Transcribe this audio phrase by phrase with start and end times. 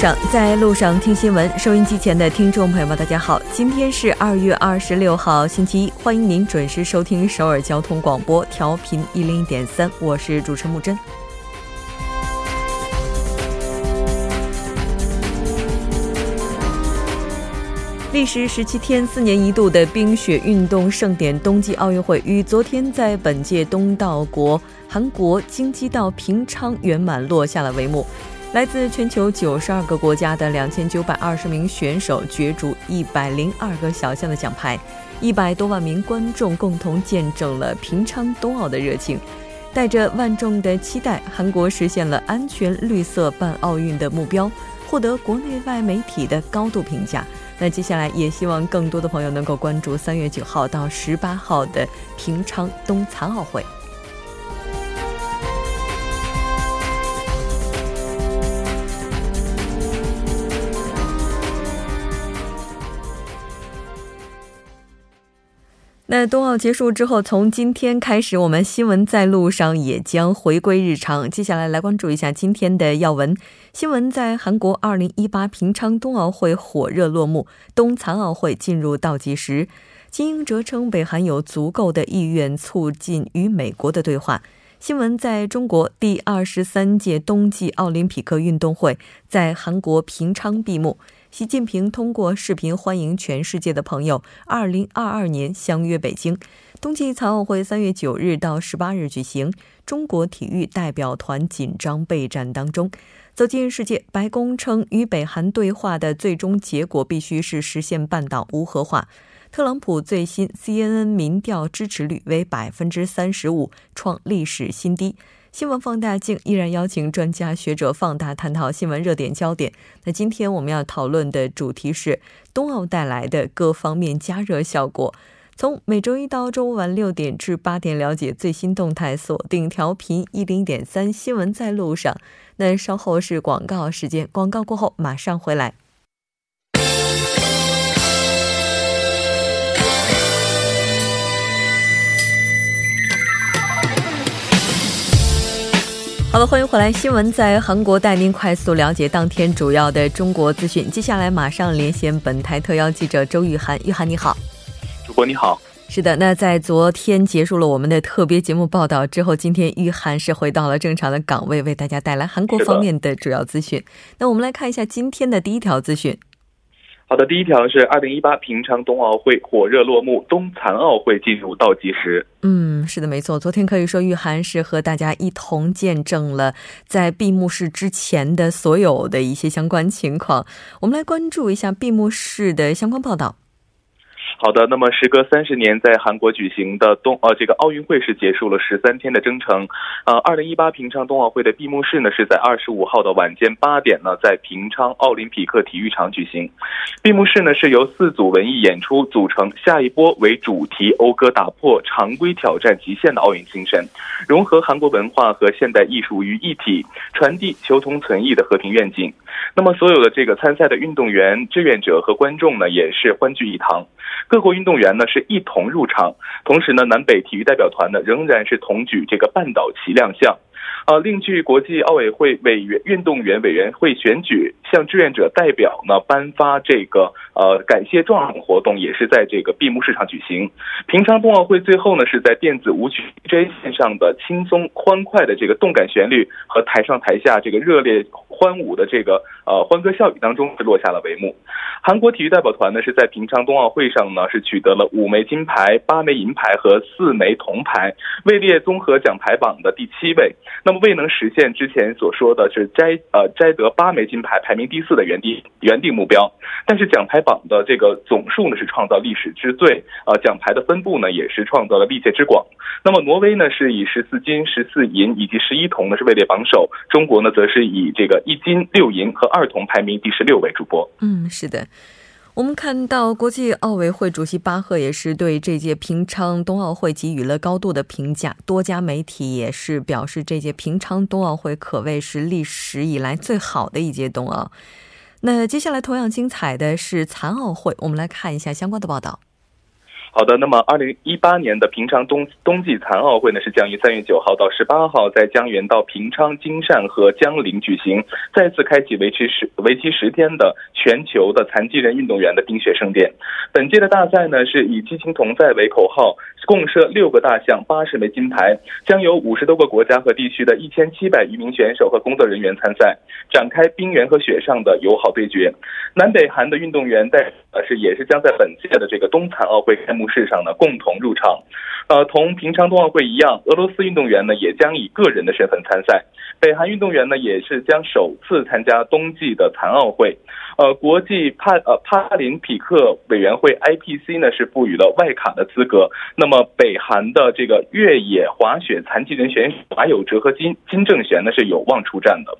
[0.00, 1.58] 上，在路上听新闻。
[1.58, 10.98] 收音机前的听众朋友们，大家好，今天是二月二十六号，星期一，欢迎您准时收听首尔交通广播，调频一零一点三，我是主持人木真。
[18.14, 24.58] 历时十七天、四年一度的冰雪运动盛典冬季奥运会，于昨天在本届东道国
[24.88, 28.06] 韩国京畿道平昌圆满落下了帷幕。
[28.52, 34.76] 来自全球九十二个国家的两千九百二十名选手角逐一百零二个小项的奖牌，
[35.20, 39.20] 一百多万名观众共同见证了平昌冬奥的热情。
[39.72, 44.50] 带着万众的期待，韩国实现了安全绿色办奥运的目标，
[44.88, 47.24] 获得国内外媒体的高度评价。
[47.56, 51.86] 那接下来也希望更多的朋友能够关注三月九号到十八号的
[52.18, 53.64] 平昌冬残奥会。
[66.12, 71.30] 那冬奥结束之后，从今天开始，我们新闻在路上也将回归日常。
[71.30, 73.36] 接下来来关注一下今天的要闻
[73.72, 74.10] 新闻。
[74.10, 79.68] 在韩国2018平昌冬奥会火热落幕，冬残奥会进入倒计时。
[80.10, 84.42] 金英哲称，北韩有足够的意愿促进与美国的对话。
[84.80, 88.98] 新闻在中国第二十三届冬季奥林匹克运动会
[89.28, 90.98] 在韩国平昌闭幕。
[91.30, 96.38] 习近平通过视频欢迎全世界的朋友，二零二二年相约北京。
[96.80, 99.52] 冬季残奥会三月九日到十八日举行，
[99.84, 102.90] 中国体育代表团紧张备战当中。
[103.34, 109.08] 走进世界，白宫称与北韩对话的最终结果必须是实现半岛无核化。
[109.52, 115.16] 特朗普最新 CNN 民调支持率为百分之三十五，创历史新低。
[115.50, 119.72] 新闻放大镜依然邀请专家学者放大探讨新闻热点焦点。
[120.04, 122.20] 那今天我们要讨论的主题是
[122.54, 125.12] 冬奥带来的各方面加热效果。
[125.56, 132.16] 从每周一到周五晚六点至八点，了解最新动态，锁定调频一零点三新闻在路上。
[132.58, 135.74] 那稍后是广告时间，广告过后马上回来。
[146.32, 146.92] 好了，欢迎回来。
[146.92, 150.88] 新闻在韩国带您快速了解当天主要的中国资讯。
[150.88, 153.76] 接下来马上连线本台特邀记者周玉涵。
[153.84, 154.36] 玉涵你好，
[155.04, 155.60] 主播你好。
[155.88, 163.84] 是的，那在昨天结束了我们的特别节目报道之后，今天玉涵是回到了正常的岗位，为大家带来韩国方面的主要资讯。
[164.18, 166.16] 那我们来看一下今天的第一条资讯。
[167.10, 172.24] 好的，第一条是二零一八平昌冬奥会火热落幕，冬残奥会进入倒计时。
[172.42, 173.36] 嗯，是的，没错。
[173.36, 176.54] 昨天可以说，玉涵是和大家一同见证了
[176.86, 180.46] 在闭幕式之前的所有的一些相关情况。
[180.82, 183.34] 我们来关注一下闭幕式的相关报道。
[184.36, 189.68] 好的，那么时隔三十年，在韩国举行的冬呃这个奥运会是结束了十三天的征程，
[190.06, 196.50] 呃，二零一八平昌冬奥会的闭幕式呢是在二十五号的晚间八点呢，在平昌奥林匹克体育场举行。
[197.02, 203.84] 闭幕式呢是由四组文艺演出组成，下一波为主题讴歌打破常规挑战极限的奥运精神，
[204.26, 209.12] 融合韩国文化和现代艺术于一体，传递求同存异的和平愿景。
[209.54, 213.86] 那么所有的这个参赛的运动员、志愿者和观众呢，也是欢聚一堂。
[214.28, 220.38] 各国运动员呢是一同入场，同时呢，南北体育代表团呢仍然是同举这个半岛旗亮相。
[220.86, 230.50] 呃，另据国际奥委会委员运动员委员会选举向志愿者代表呢颁发这个呃感谢状活动，也是在这个闭幕式上举行。
[230.86, 241.34] 平昌冬奥会最后呢是在电子舞曲 J 线上的轻松欢快的这个动感旋律和台上台下这个热烈欢舞的这个呃欢歌笑语当中是落下了帷幕。
[241.82, 247.92] 韩国体育代表团呢是在平昌冬奥会上呢是取得了五枚金牌、八枚银牌和四枚铜牌，
[248.26, 250.32] 位列综合奖牌榜的第七位。
[250.64, 256.30] 那么未能实现之前所说的是摘呃摘得八枚金牌，排名第四的原定原定目标，
[256.66, 262.46] 但是奖牌榜的这个总数呢是创造历史之最，呃奖牌的分布呢也是创造了历届之广。
[262.84, 270.50] 那么挪威呢是以十四金、十四银以及十一铜呢是位列榜首，中国呢则是以这个一金六银和二铜排名第十六位。
[270.52, 271.66] 主播，嗯，是的。
[272.34, 278.36] 我们看到，国际奥委会主席巴赫也是对这届平昌冬奥会给予了高度的评价。
[278.46, 284.52] 多家媒体也是表示，这届平昌冬奥会可谓是历史以来最好的一届冬奥。
[285.22, 289.20] 那接下来同样精彩的是残奥会，我们来看一下相关的报道。
[290.12, 298.02] 好的，那么二零一八年的平昌冬冬季残奥会呢，是将于三月九号到十八号在江原道平昌、金善和江陵举行，
[298.34, 303.12] 再次开启为期十为期十天的全球的残疾人运动员的冰雪盛典。
[303.52, 312.98] 本届的大赛呢，是以“激情同在”为口号，共设六个大项，八十枚金牌，将有五十多个国家和地区的一千七百余名选手和工作人员参赛，
[313.30, 315.52] 展开冰原和雪上的友好对决。
[315.94, 321.42] 南北韩的运动员在呃是也是将在本届的这个冬残奥会开幕幕式上呢共同入场，
[321.88, 326.02] 呃，同平昌冬奥会一样，俄罗斯运动员呢也将以个人的身份参赛。
[326.40, 330.16] 北韩运动员呢也是将首次参加冬季的残奥会。
[330.56, 335.88] 呃，国际帕呃帕林匹克委员会 IPC 呢是赋予了外卡的资格。
[336.16, 342.36] 那么北韩的这个越野滑雪残疾人选手马有哲和金金正贤呢是有望出战的。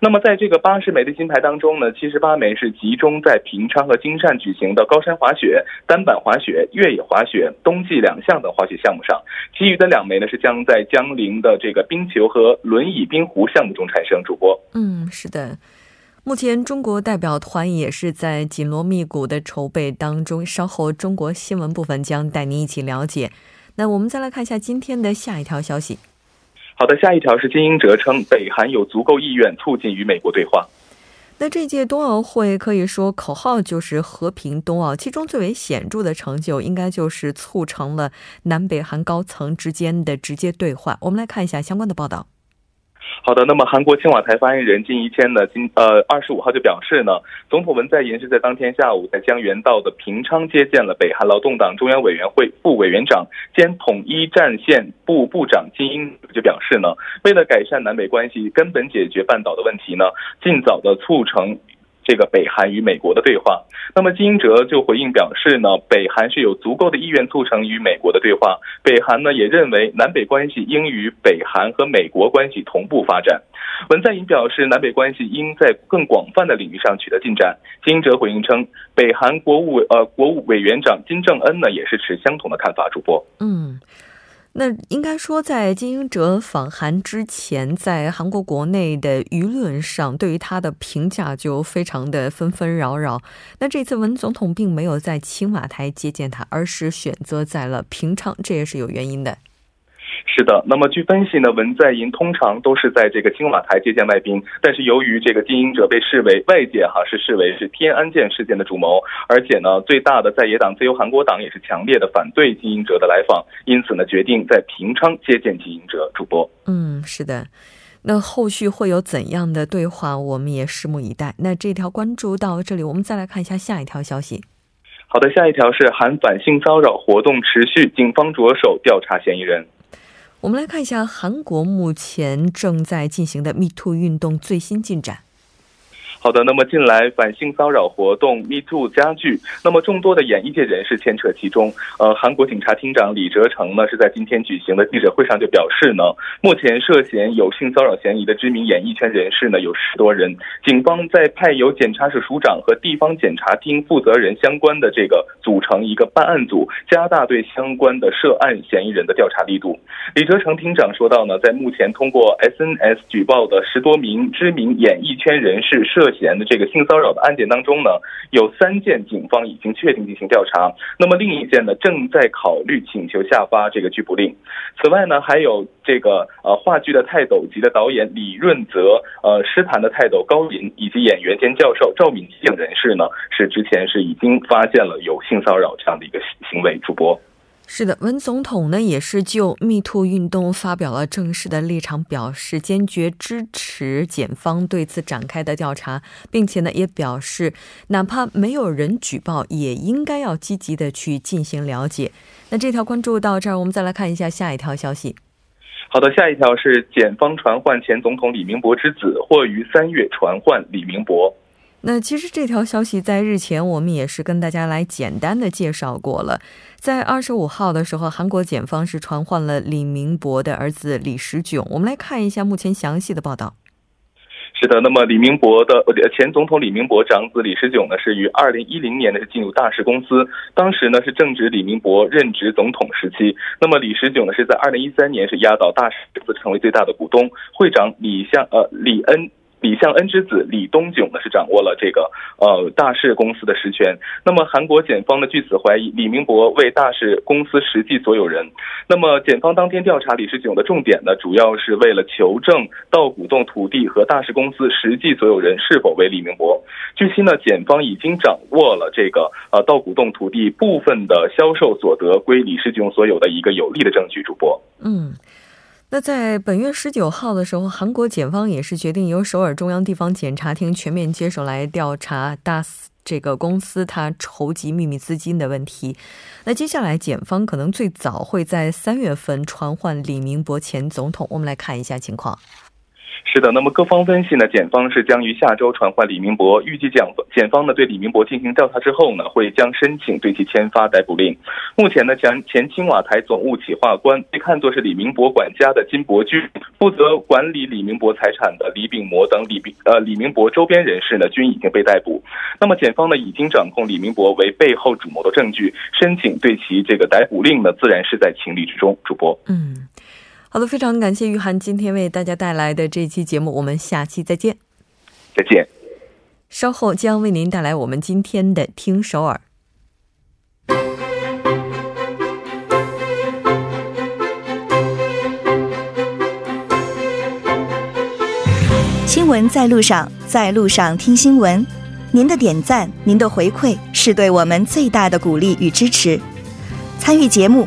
[0.00, 9.22] 那么在这个八十枚的金牌当中呢，七十八枚是集中在平昌和金善举行的高山滑雪、单板滑雪、越野滑雪冬季两项的滑雪项目上，
[9.56, 14.22] 其余的两枚呢是将在江陵的这个冰球和轮椅冰壶项目中产生。
[14.24, 15.58] 主播，嗯，是的。
[16.24, 20.46] 目前，中国代表团也是在紧锣密鼓的筹备当中。
[20.46, 23.32] 稍后，中国新闻部分将带您一起了解。
[23.74, 25.98] 那我们再来看一下今天的下一条消息。
[26.74, 30.68] 好的，下一条是金英哲称，北韩有足够意愿促进与美国对话。
[31.38, 38.12] 那这届冬奥会可以说口号就是和平冬奥，其中最为显著的成就，应该就是促成了
[38.44, 40.98] 南北韩高层之间的直接对话。
[41.00, 42.28] 我们来看一下相关的报道。
[43.24, 56.94] 好的，那么韩国青瓦台发言人金一谦呢，今呃二十五号就表示呢，总统文在寅是在当天下午在江原道的平昌接见了北韩劳动党中央委员会副委员长兼统一战线部部长金英，就表示呢，
[57.24, 60.06] 为了改善南北关系，根本解决半岛的问题呢，
[60.42, 61.58] 尽早的促成。
[62.04, 63.62] 这个北韩与美国的对话，
[63.94, 68.58] 那么金英哲就回应表示呢，北韩是有足够的意愿促成与美国的对话。
[68.82, 73.40] 北韩呢也认为南北关系应与北韩和美国关系同步发展。
[73.90, 77.56] 文在寅表示，南北关系应在更广泛的领域上取得进展。
[77.84, 82.88] 金英哲回应称，北韩国务呃国务委员长金正恩呢也是持相同的看法。
[82.90, 83.80] 主播，嗯。
[84.54, 93.22] 那应该说，在金英哲访韩之前，在韩国国内的舆论上，对于他的评价就非常的纷纷扰扰。
[93.60, 99.38] 那这次文总统并没有在青瓦台接见他，而是选择在了平昌，这也是有原因的。
[100.26, 116.10] 是的，那么据分析呢，文在寅通常都是在这个青瓦台接见外宾，但是由于这个经营者被视为外界哈是视为是天安舰事件的主谋，而且呢，最大的在野党自由韩国党也是强烈的反对经营者的来访，因此呢，决定在平昌接见经营者。
[116.14, 117.46] 主播，嗯，是的，
[118.02, 121.34] 那后续会有怎样的对话，我们也拭目以待。
[121.38, 124.42] 那这条关注到这里，我们再来看一下下一条消息。
[125.08, 129.66] 好的，下一条是韩反性骚扰活动持续，警方着手调查嫌疑人。
[130.42, 135.20] 我们来看一下韩国目前正在进行的 MeToo 运动最新进展。
[136.22, 141.72] 好的，那么近来反性骚扰活动 Me Too 加剧，那么众多的演艺界人士牵扯其中。
[141.98, 146.04] 呃，韩国警察厅长李哲成呢是在今天举行的记者会上就表示呢，
[146.40, 159.76] 目前涉嫌有性骚扰嫌疑的知名演艺圈人士呢有十多人，警方在派由检察署署长和地方检察厅负责人相关的这个组成一个办案组，加大对相关的涉案嫌疑人的调查力度。
[160.14, 167.90] 李哲成厅长说到呢，在目前通过 SNS 举报的十多名知名演艺圈人士涉嫌的这个性骚扰的案件当中呢，
[168.30, 174.34] 有三件警方已经确定进行调查，那么另一件呢正在考虑请求下发这个拘捕令。
[174.80, 186.78] 此外呢，还有这个呃话剧的泰斗级的导演李润泽，呃诗坛的泰斗高林，以及演员兼教授赵敏等人士呢，是之前是已经发现了有性骚扰这样的一个行为。
[186.82, 187.18] 主播。
[187.74, 197.54] 是的，文总统呢也是就密兔运动发表了正式的立场，表示坚决支持检方对此展开的调查，并且呢也表示，
[197.86, 202.12] 哪怕没有人举报，也应该要积极的去进行了解。
[202.50, 205.16] 那这条关注到这儿，我们再来看一下下一条消息。
[205.88, 211.34] 好的，下一条是检方传唤前总统李明博之子，或于三月传唤李明博。
[211.84, 216.40] 那其实这条消息在日前我们也是跟大家来简单的介绍过了。
[216.76, 221.66] 在二十五号的时候，韩国检方是传唤了李明博的儿子李时炯。
[221.70, 223.54] 我们来看一下目前详细的报道。
[224.54, 225.82] 是的，那么李明博的
[226.16, 230.24] 前总统李明博长子李时炯呢，是于二零一零年呢是进入大石公司，
[230.54, 233.36] 当时呢是正值李明博任职总统时期。
[233.60, 239.32] 那么李时炯呢是在二零一三年是压倒大石公司成为最大的股东，会长李相呃李恩。
[239.62, 243.96] 李相恩之子李东炯呢是掌握了这个呃大市公司的实权。
[244.24, 248.50] 那么韩国检方呢据此怀疑李明博为大市公司实际所有人。
[248.88, 256.60] 那么检方当天调查李世炯的重点呢，主要是为了求证稻谷洞土地和大市公司实际所有人是否为李明博。
[256.96, 264.22] 据悉呢，检方已经掌握了这个呃稻谷洞土地部分的销售所得归李世炯所有的一个有力的证据。
[264.24, 265.12] 主播，嗯。
[265.94, 272.64] 那在本月十九号的时候，韩国检方也是决定由首尔中央地方检察厅全面接手来调查大
[273.04, 275.94] 这个公司它筹集秘密资金的问题。
[276.44, 281.26] 那接下来检方可能最早会在三月份传唤李明博前总统。
[281.28, 282.38] 我们来看一下情况。
[283.24, 287.02] 是的，那么各方分析呢，检方是将于下周传唤李明博，预计检
[287.34, 291.34] 检方呢对李明博进行调查之后呢，会将申请对其签发逮捕令。
[291.76, 296.42] 目前呢，前前青瓦台总务企划官被看作是李明博管家的金伯驹，
[296.78, 302.22] 负责管理李明博财产的李炳模等李炳呃李明博周边人士呢，均已经被逮捕。
[302.60, 308.96] 那么检方呢已经掌控李明博为背后主谋的证据，申请对其这个逮捕令呢，自然是在情理之中。
[309.04, 309.88] 主播，嗯。
[310.54, 314.58] 好的，非常感谢玉涵今天为大家带来的这期节目，我们下期再见。
[315.34, 315.66] 再见。
[316.50, 319.40] 稍后将为您带来我们今天的《听首尔》
[329.06, 331.66] 新闻在路上，在路上听新闻。
[332.10, 336.20] 您的点赞，您的回馈，是对我们最大的鼓励与支持。
[336.98, 337.66] 参与节目。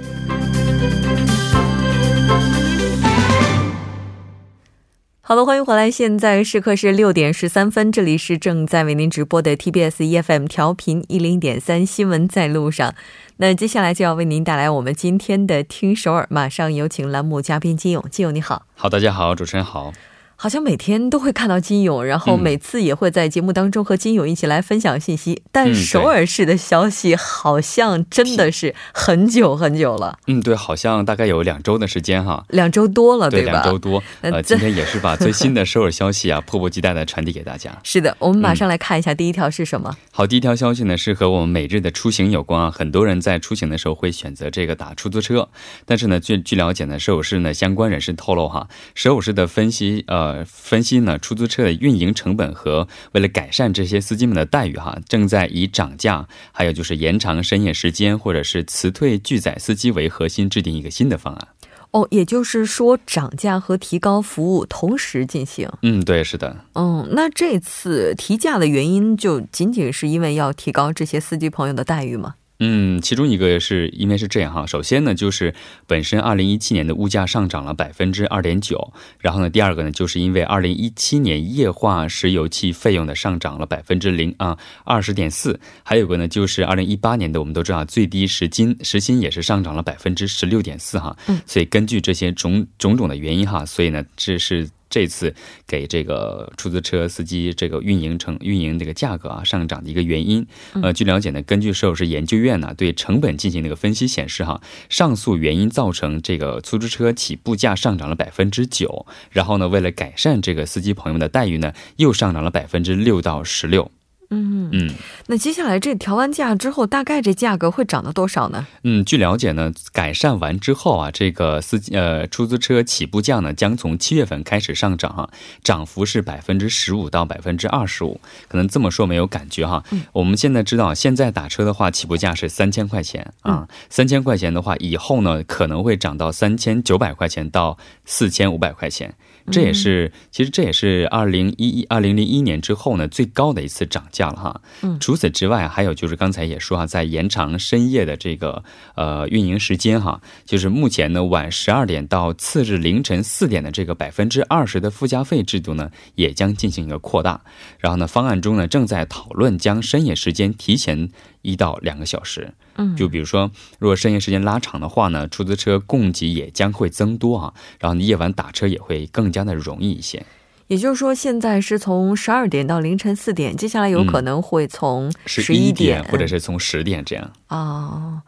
[5.31, 5.89] 好的，欢迎回来。
[5.89, 12.93] 现在时刻是六点十三分，这里是正在为您直播的 TBS EFM 调频一零点三新闻在路上。
[13.37, 18.03] 那接下来就要为您带来我们今天的听首尔，马上有请栏目嘉宾金勇。
[18.11, 19.93] 金勇你好，好，大家好，主持人好。
[20.41, 25.43] 好像每天都会看到金勇，然后每次也会在节目当中和金勇一起来分享信息。
[25.51, 30.17] 但首尔市的消息好像真的是很久很久了。
[30.25, 33.51] 嗯，对，好像大概有两周的时间哈，两周多了，对吧？
[33.51, 34.01] 两周多。
[34.21, 37.77] 呃，今天也是把最新的首尔消息啊，迫不及待的传递给大家。
[37.85, 39.95] 是的，我们马上来看一下第一条是什么。
[40.09, 42.71] 好，第一条消息呢是和我们每日的出行有关啊。
[42.71, 45.49] 很多人在出行的时候会选择这个打出租车，
[45.85, 51.17] 但是呢，据据了解呢，首尔市呢相关人士透露哈，首尔市的分析呃分析呢。
[51.19, 61.47] 出租车的运营成本和为了改善这些司机们的待遇，哈，正在以涨价，还有就是延长深夜时间，或者是辞退拒载司机为核心，制定一个新的方案。
[61.91, 65.69] 哦，也就是说涨价和提高服务同时进行。
[65.81, 66.55] 嗯，对，是的。
[66.75, 72.35] 嗯，那这次提价的原因就仅仅是因为要提高这些司机朋友的待遇吗？
[72.63, 75.51] 嗯，其中一个是因为是这样哈，首先呢，就是
[75.87, 94.69] 本身二零一七年的物价上涨了百分之二点九，然后呢，第二个呢，就是因为二零一七年液化石油气费用的上涨了百分之零啊二十点四，还有个呢，就是二零一八年的我们都知道最低时薪时薪也是上涨了百分之十六点四哈，嗯，所以根据这些种种种的原因哈，所以呢，这是。
[94.91, 95.33] 这次
[95.65, 100.45] 给这个出租车司机这个运营成运营这个价格啊上涨的一个原因，
[100.83, 113.89] 呃，据了解呢，根据首尔市研究院呢对成本进行那个分析显示哈，上述原因造成这个出租车起步价上涨了百分之九，然后呢，为了改善这个司机朋友们的待遇呢，又上涨了百分之六到十六。
[114.31, 114.89] 嗯嗯，
[115.27, 118.65] 那接下来这调完价之后，大概这价格会涨到多少呢？
[118.83, 125.29] 嗯，据了解呢，改善完之后啊，这个司机呃出租车起步价呢，将从七月份开始上涨哈，
[125.63, 128.21] 涨幅是百分之十五到百分之二十五。
[128.47, 129.83] 可能这么说没有感觉哈。
[129.91, 130.03] 嗯。
[130.13, 139.13] 我们现在知道，现在打车的话，起步价是三千块钱啊，三千块钱的话，以后呢可能会涨到三千九百块钱到四千五百块钱。
[139.49, 144.61] 这也是，其实这也是二零一一、二零零一年之后呢最高的一次涨价了哈。
[144.81, 148.63] 嗯，除此之外，还有就是刚才也说啊，在延长深夜的这个
[148.95, 157.41] 呃运营时间哈，就是目前呢晚十二点到次日凌晨四点的这个百分之二十的附加费制度呢，也将进行一个扩大。
[157.79, 161.09] 然后呢，方案中呢正在讨论将深夜时间提前。
[161.43, 170.25] 一到两个小时，嗯，就比如说，如果深夜时间拉长的话呢，出租车供给也将会增多啊，然后你夜晚打车也会更加的容易一些。
[170.67, 177.31] 也就是说，现在是从十二点到凌晨四点，接下来有可能会从十一点，或者是从十点这样。
[177.49, 178.21] 哦，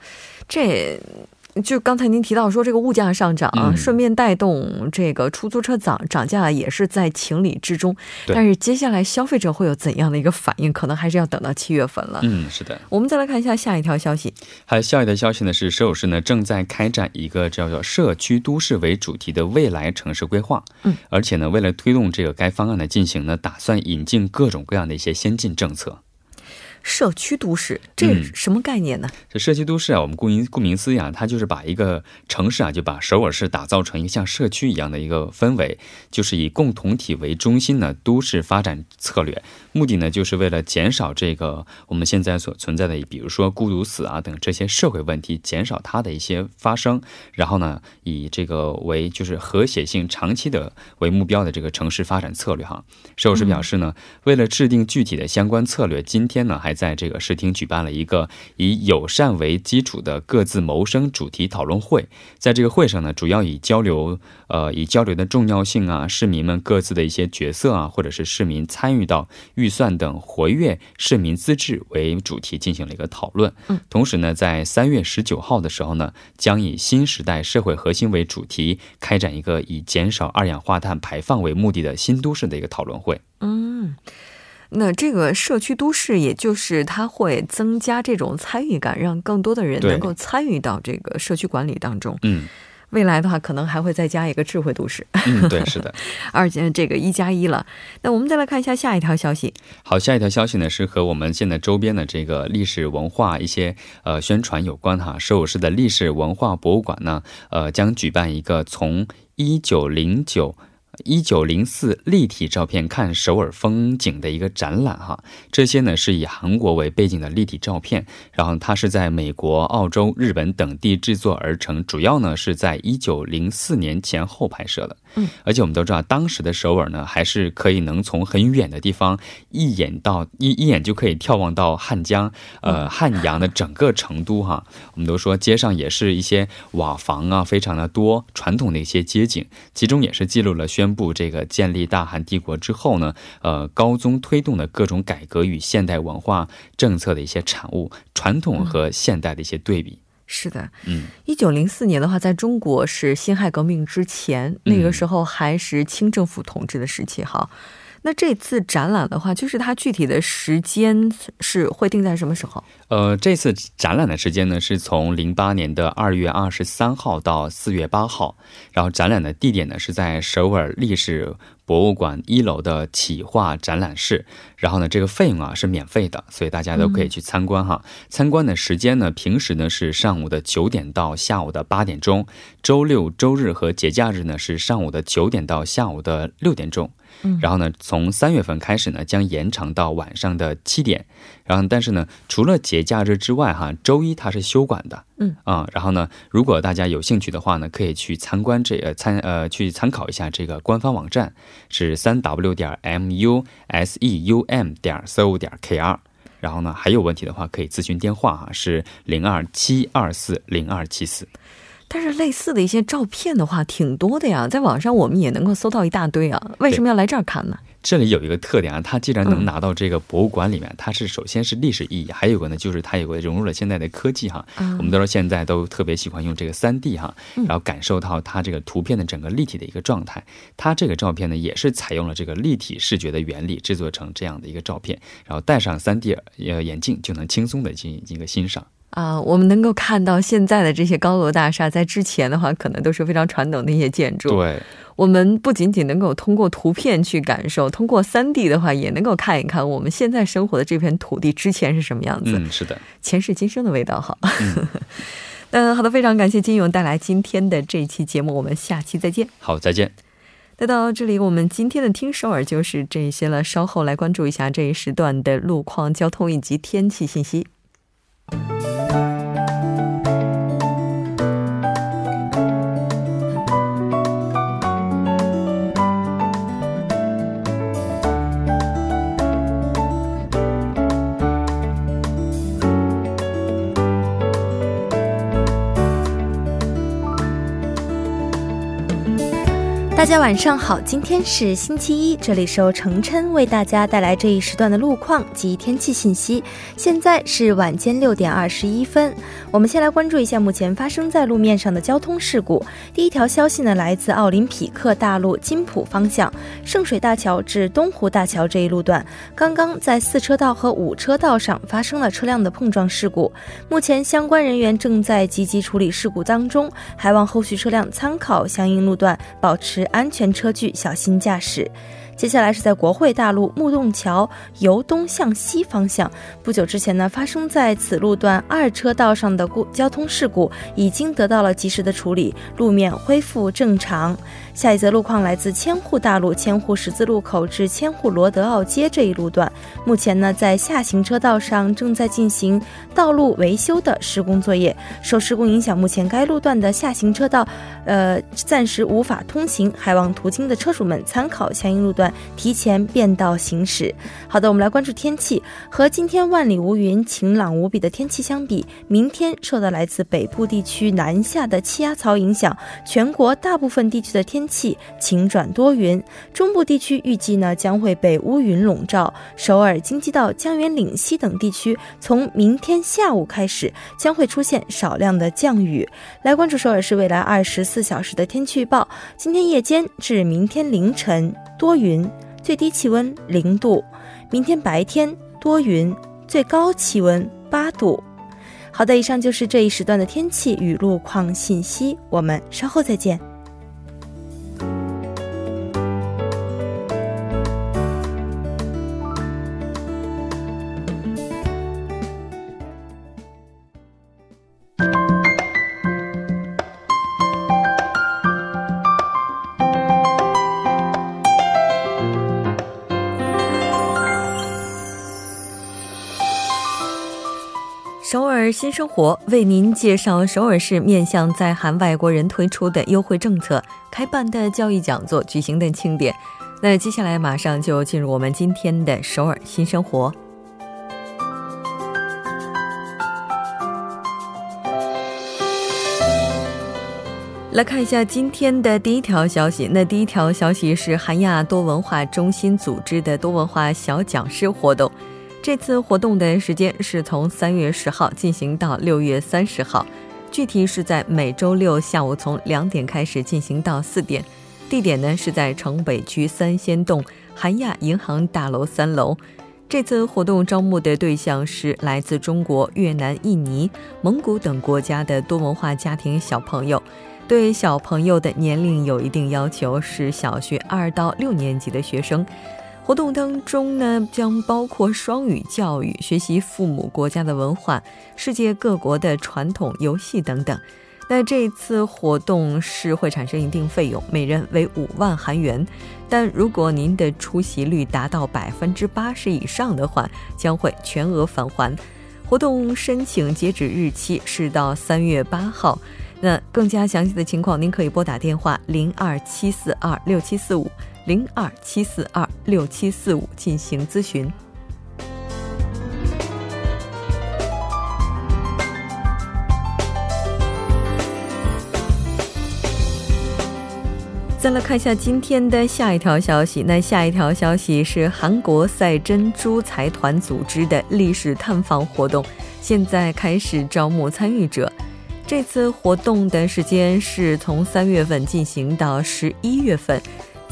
[0.47, 0.99] 这。
[1.61, 7.95] 就刚才您提到说这个物价上涨啊，顺便带动这个出租车涨涨价也是在情理之中。
[8.27, 12.19] 但是接下来消费者会有怎样的一个反应，可能还是要等到七月份了。
[12.23, 12.79] 嗯，是的。
[12.89, 14.33] 我们再来看一下下一条消息。
[14.65, 20.63] 还有下一条消息呢，是首尔市呢正在开展一个叫做“社区都市”为主题的未来城市规划。
[20.83, 25.99] 嗯，而且呢，为了推动这个该方案的进行呢，打算引进各种各样的一些先进政策。
[26.83, 29.09] 社区都市，这什么概念呢？
[29.29, 35.79] 这社区都市啊，我们顾名顾名思义啊，它就是把一个城市啊，就把首尔市打造成一个像社区一样的一个氛围，
[36.11, 39.41] 就是以共同体为中心的都市发展策略。
[39.71, 47.01] 目的呢，就是为了减少这个我们现在所存在的，比如说孤独死啊等这些社会问题，减少它的一些发生。
[47.31, 52.83] 然后呢，以这个为就是和谐性长期的为目标的这个城市发展策略哈。
[53.15, 56.72] 首尔市表示呢，为了制定具体的相关策略，今天呢还。
[56.73, 73.53] 在这个市厅举办了一个以友善为基础的各自谋生主题讨论会，在这个会上呢，主要以交流，呃，以交流的重要性啊，市民们各自的一些角色啊，或者是市民参与到预算等活跃市民资质为主题进行了一个讨论。
[73.67, 83.21] 嗯，同时呢，在三月十九号的时候呢，将以新时代社会核心为主题，开展一个以减少二氧化碳排放为目的的新都市的一个讨论会。
[83.39, 83.95] 嗯。
[84.75, 92.17] 那这个社区都市，也就是它会增加这种参与感，让更多的人能够参与到这个社区管理当中。
[92.23, 92.47] 嗯，
[92.89, 95.05] 未来的话，可能还会再加一个智慧都市。
[95.25, 95.93] 嗯，对，是的，
[96.33, 97.65] 而且这个一加一了。
[98.01, 99.53] 那我们再来看一下下一条消息。
[99.83, 105.17] 好，下一条消息呢是和我们现在周边的这个历史文化一些呃宣传有关哈。
[105.19, 110.55] 首尔市的历史文化博物馆呢，呃，将举办一个从一九零九。
[111.03, 124.95] 一九零四立体照片看首尔风景的一个展览哈，这些呢是以韩国为背景的立体照片，然后它是在美国、澳洲、日本等地制作而成，主要呢是在一九零四年前后拍摄的。
[125.15, 134.63] 嗯，而且我们都知道，当时的首尔呢还是可以能从很远的地方一眼到一一眼就可以眺望到汉江，呃汉阳的整个成都哈。
[134.93, 140.93] 我们都说街上也是一些瓦房啊，非常的多，传统的一些街景，其中也是记录了宣。
[140.93, 146.47] 布这个建立大韩帝国之后呢，呃，高宗推动的各种改革与现代文化
[146.77, 149.97] 政策的一些产物，传统和现代的一些对比。
[150.25, 157.49] 是的，嗯，一九零四年的话，在中国是辛亥革命之前，那个时候还是清政府统治的时期，哈。
[158.05, 162.63] 那这次展览的话，就是它具体的时间是会定在什么时候？
[162.89, 168.37] 呃，这次展览的时间呢，是从零八年的二月二十三号到四月八号，
[168.73, 171.33] 然后展览的地点呢是在首尔历史
[171.65, 174.25] 博物馆一楼的企划展览室，
[174.57, 177.83] 然后呢，这个费用啊是免费的，所以大家都可以去参观哈。
[178.09, 182.27] 参观的时间呢，平时呢是上午的九点到下午的八点钟，
[182.61, 186.91] 周六周日和节假日呢是上午的九点到下午的六点钟。
[187.41, 191.05] 然后呢，从三月份开始呢，将延长到晚上的七点。
[191.45, 195.03] 然后，但是呢，除了节假日之外，哈，周一它是休馆的。
[195.17, 201.33] 嗯啊，然后呢，如果大家有兴趣的话呢，可以去参观这呃参呃去参考一下这个官方网站，
[201.69, 205.99] 是三 w 点 m u s e u m 点 s o 点 k r。
[206.39, 211.27] 然后呢，还有问题的话可以咨询电话哈，是零二七二四零二七四。
[211.93, 216.51] 但是类似的一些照片的话，挺多的呀，在网上我们也能够搜到一大堆啊。
[216.57, 217.59] 为什么要来这儿看呢？
[217.83, 224.43] 这里有一个特点啊，它既然能拿到这个博物馆里面，它是首先是历史意义，还有个呢，就是它有个融入了现在的科技哈。
[224.57, 230.23] 我们都说现在都特别喜欢用这个三 D 哈，然后感受到它这个图片的整个立体的一个状态。
[230.57, 238.65] 它这个照片呢，也是采用了这个立体视觉的原理制作成这样的一个照片，然后戴上三 D 呃眼镜就能轻松的进行一个欣赏。
[238.93, 244.29] 啊，我们能够看到现在的这些高楼大厦，在之前的话，可能都是非常传统的一些建筑。
[244.29, 244.61] 对，
[244.95, 252.33] 我们不仅仅能够通过图片去感受，通过三 D 的话，也能够看一看我们现在生活的这片土地之前是什么样子。
[252.37, 254.15] 嗯，是的，前世今生的味道哈。
[255.49, 259.27] 嗯， 好的，非常感谢金勇带来今天的这一期节目，我们下期再见。
[259.39, 259.91] 好，再见。
[260.59, 263.43] 那到这里，我们今天的听首尔就是这些了。
[263.43, 267.47] 稍后来关注一下这一时段的路况、交通以及天气信息。
[290.03, 296.43] 大家晚上好，今天是星期一，这里是由程琛为大家带来这一时段的路况及天气信息。
[296.75, 299.15] 现在是晚间六点二十一分，
[299.49, 302.61] 我们先来关注一下目前发生在路面上的交通事故。
[302.93, 306.29] 第一条消息呢，来自奥林匹克大路金浦方向
[306.65, 313.31] 圣水大桥至东湖大桥这一路段，刚刚在四车道和五车道上发生了车辆的碰撞事故，
[313.69, 319.87] 目前相关人员正在积极处理事故当中，还望后续车辆参考相应路段，保持。
[319.93, 321.69] 安全车距，小心驾驶。
[322.15, 324.29] 接下来是在国会大路木洞桥
[324.59, 326.09] 由东向西方向，
[326.43, 334.15] 不久之前呢，发生在此路段二车道上的故交通事故已经得到了及时的处理，路面恢复正常。
[334.53, 339.51] 下一则路况来自千户大路千户十字路口至千户罗德奥街这一路段，
[339.83, 342.61] 目前呢在下行车道上正在进行
[342.93, 347.47] 道路维修的施工作业，受施工影响，目前该路段的下行车道，
[347.85, 352.13] 呃暂时无法通行，还望途经的车主们参考相应路段。
[352.37, 353.93] 提前变道行驶。
[354.27, 355.41] 好的，我们来关注天气。
[355.69, 366.01] 和今天万里无云、晴朗无比的天气相比，明天受到来自北部地区南下的气压槽影响，全国大部分地区的天天气晴转多云。
[366.33, 369.13] 中部地区预计呢将会被乌云笼罩。
[369.37, 375.87] 首尔、京畿道、江原岭西等地区从明天下午开始将会出现少量的降雨。
[376.23, 378.85] 来关注首尔市未来二十四小时的天气预报。
[379.15, 381.33] 今天夜间至明天凌晨。
[381.57, 382.05] 多云，
[382.41, 383.81] 最低气温零度。
[384.29, 385.95] 明天白天多云，
[386.27, 388.03] 最高气温八度。
[388.69, 391.97] 好的，以上就是这一时段的天气与路况信息。
[392.09, 393.17] 我们稍后再见。
[418.53, 423.61] 新生活为您介绍首尔市面向在韩外国人推出的优惠政策、
[423.91, 426.13] 开办的教育讲座、举行的庆典。
[426.61, 430.13] 那接下来马上就进入我们今天的首尔新生活。
[437.53, 439.67] 来看一下今天的第一条消息。
[439.71, 444.91] 那第一条消息是韩亚多文化中心组织的多文化小讲师活动。
[445.43, 449.85] 这次活动的时间是从三月十号进行到六月三十号，
[450.31, 454.23] 具体是在每周六下午从两点开始进行到四点，
[454.69, 457.03] 地点呢是在城北区三仙洞
[457.35, 459.17] 韩亚银行大楼三楼。
[459.67, 463.69] 这次活动招募的对象是来自中国、越南、印尼、
[464.01, 466.81] 蒙古等国家的多文化家庭小朋友，
[467.27, 472.25] 对小朋友的年龄有一定要求，是小学二到六年级的学生。
[472.85, 477.81] 活动当中呢，将包括双语教育、学习父母国家的文化、
[478.17, 480.59] 世界各国的传统游戏等等。
[481.09, 485.65] 那这次活动是会产生一定费用，每人为五万韩元。
[486.09, 491.73] 但如果您的出席率达到百分之八十以上的话，将会全额返还。
[492.27, 495.79] 活动申请截止日期是到三月八号。
[496.19, 500.69] 那更加详细的情况，您可以拨打电话零二七四二六七四五。
[501.05, 504.31] 零二七四二六七四五进行咨询。
[514.39, 516.61] 再来看一下今天的下一条消息。
[516.63, 522.25] 那下一条消息是韩国赛珍珠财团组织的历史探访活动，
[522.61, 524.69] 现在开始招募参与者。
[525.25, 530.01] 这次活动的时间是从三月份进行到十一月份。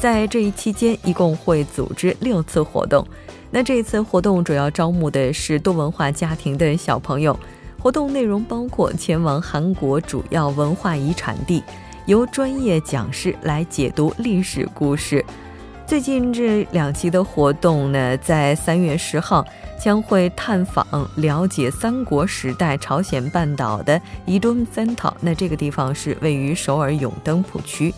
[0.02, 3.06] 在这一期间，一共会组织六次活动。
[3.52, 7.38] 那这一次活动主要招募的是多文化家庭的小朋友。
[7.78, 11.62] 活动内容包括前往韩国主要文化遗产地，
[12.06, 15.24] 由专业讲师来解读历史故事。
[15.86, 19.46] 最近这两期的活动呢，在三月十号
[19.80, 20.84] 将会探访
[21.14, 25.16] 了解三国时代朝鲜半岛的伊东三岛。
[25.20, 27.94] 那这个地方是位于首尔永登浦区。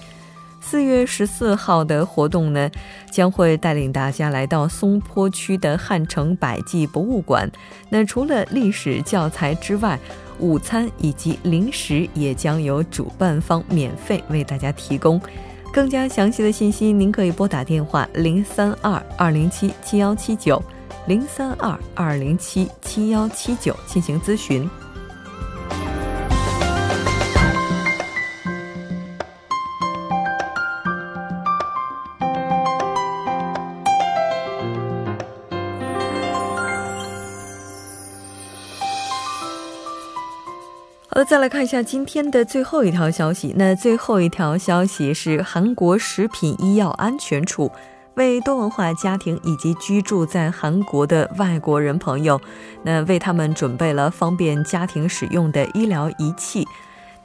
[0.67, 2.71] 四月十四号的活动呢，
[3.11, 7.49] 将会带领大家来到松坡区的汉城百济博物馆。
[7.91, 9.99] 那除了历史教材之外，
[10.41, 15.21] 午餐以及零食也将由主办方免费为大家提供。
[15.73, 20.61] 更加详细的信息，您可以拨打电话零三二二零七七幺七九
[21.07, 24.69] 零三二二零七七幺七九进行咨询。
[41.25, 43.55] 再来看一下今天的最后一条消息。
[43.57, 47.71] 那最后一条消息是韩国食品医药安全处。
[48.15, 52.41] 为多文化家庭以及居住在韩国的外国人朋友，
[52.83, 56.67] 那为他们准备了方便家庭使用的医疗仪器。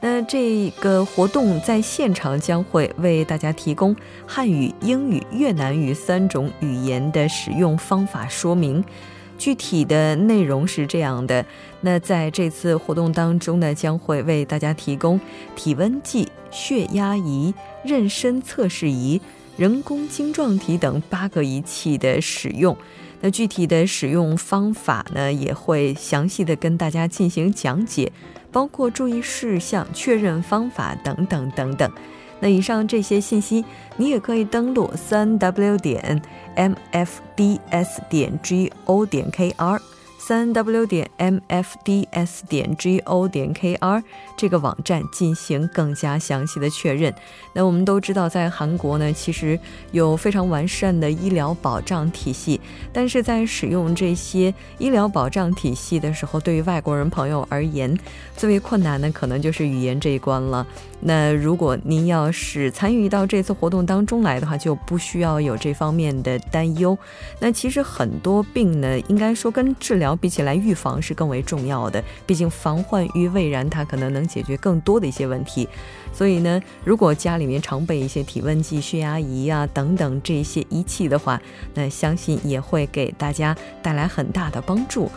[0.00, 3.94] 那这个活动在现场将会为大家提供
[4.26, 8.82] 汉语、英语、越南语三种语言的使用方法说明。
[9.40, 11.46] 具体的内容是这样的：
[11.80, 15.18] 那在这次活动当中呢，将会为大家提供
[15.56, 17.54] 体温计、血压仪、
[17.86, 19.18] 妊娠测试仪。
[19.56, 22.76] 人工晶状体等八个仪器的使用，
[23.22, 28.12] 那具体的使用方法呢，也会详细的跟大家进行讲解，
[28.52, 31.90] 包括注意事项、确认方法等等等等。
[32.40, 33.64] 那以上这些信息，
[33.96, 36.20] 你也可以登录三 w 点
[36.56, 38.38] mfds 点
[38.84, 39.80] go 点 kr。
[40.22, 44.02] 三 w 点 mfds 点 go 点 kr
[44.36, 47.12] 这个网站进行更加详细的确认。
[47.54, 49.58] 那我们都知道，在韩国呢，其实
[49.92, 52.60] 有非常完善的医疗保障体系，
[52.92, 57.98] 但是在使用这些医疗保障体系的时候，对于外国人朋友而言，
[58.36, 60.64] 最为困难的可能就是语言这一关了。
[61.02, 66.96] 那如果您要是参与到这次活动当中来的话，就不需要有这方面的担忧。
[67.38, 72.04] 那其实很多病呢，应该说跟治疗比起来，预防是更为重要的。
[72.26, 75.66] 毕竟防患于未然，它可能能解决更多的一些问题。
[76.12, 81.40] 所以呢，如果家里面常备一些体温计、血压仪啊等等这些仪器的话，
[81.74, 85.10] 那相信也会给大家带来很大的帮助。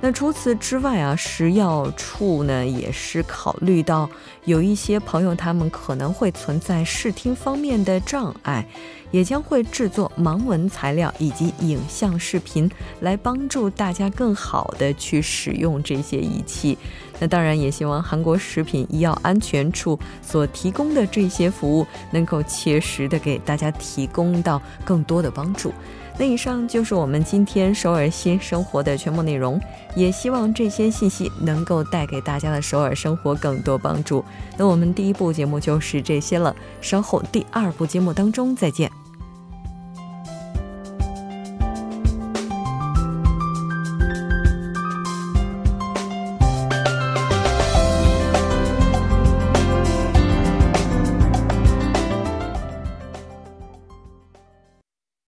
[0.00, 4.08] 那除此之外啊，食药处呢也是考虑到
[4.44, 8.64] 有一些朋友他们可能会存在视听方面的障碍，
[9.10, 16.78] 也将会制作盲文材料以及影像视频来帮助大家更好的去使用这些仪器。
[17.18, 25.74] 那当然也希望韩国食品医药安全处所提供的这些服务能够切实的给大家提供到更多的帮助。
[26.18, 29.60] 那以上就是我们今天首尔新生活的全部内容，
[29.94, 34.24] 也希望这些信息能够带给大家的首尔生活更多帮助。
[34.56, 38.97] 那我们第一部节目就是这些了，稍后第二部节目当中再见。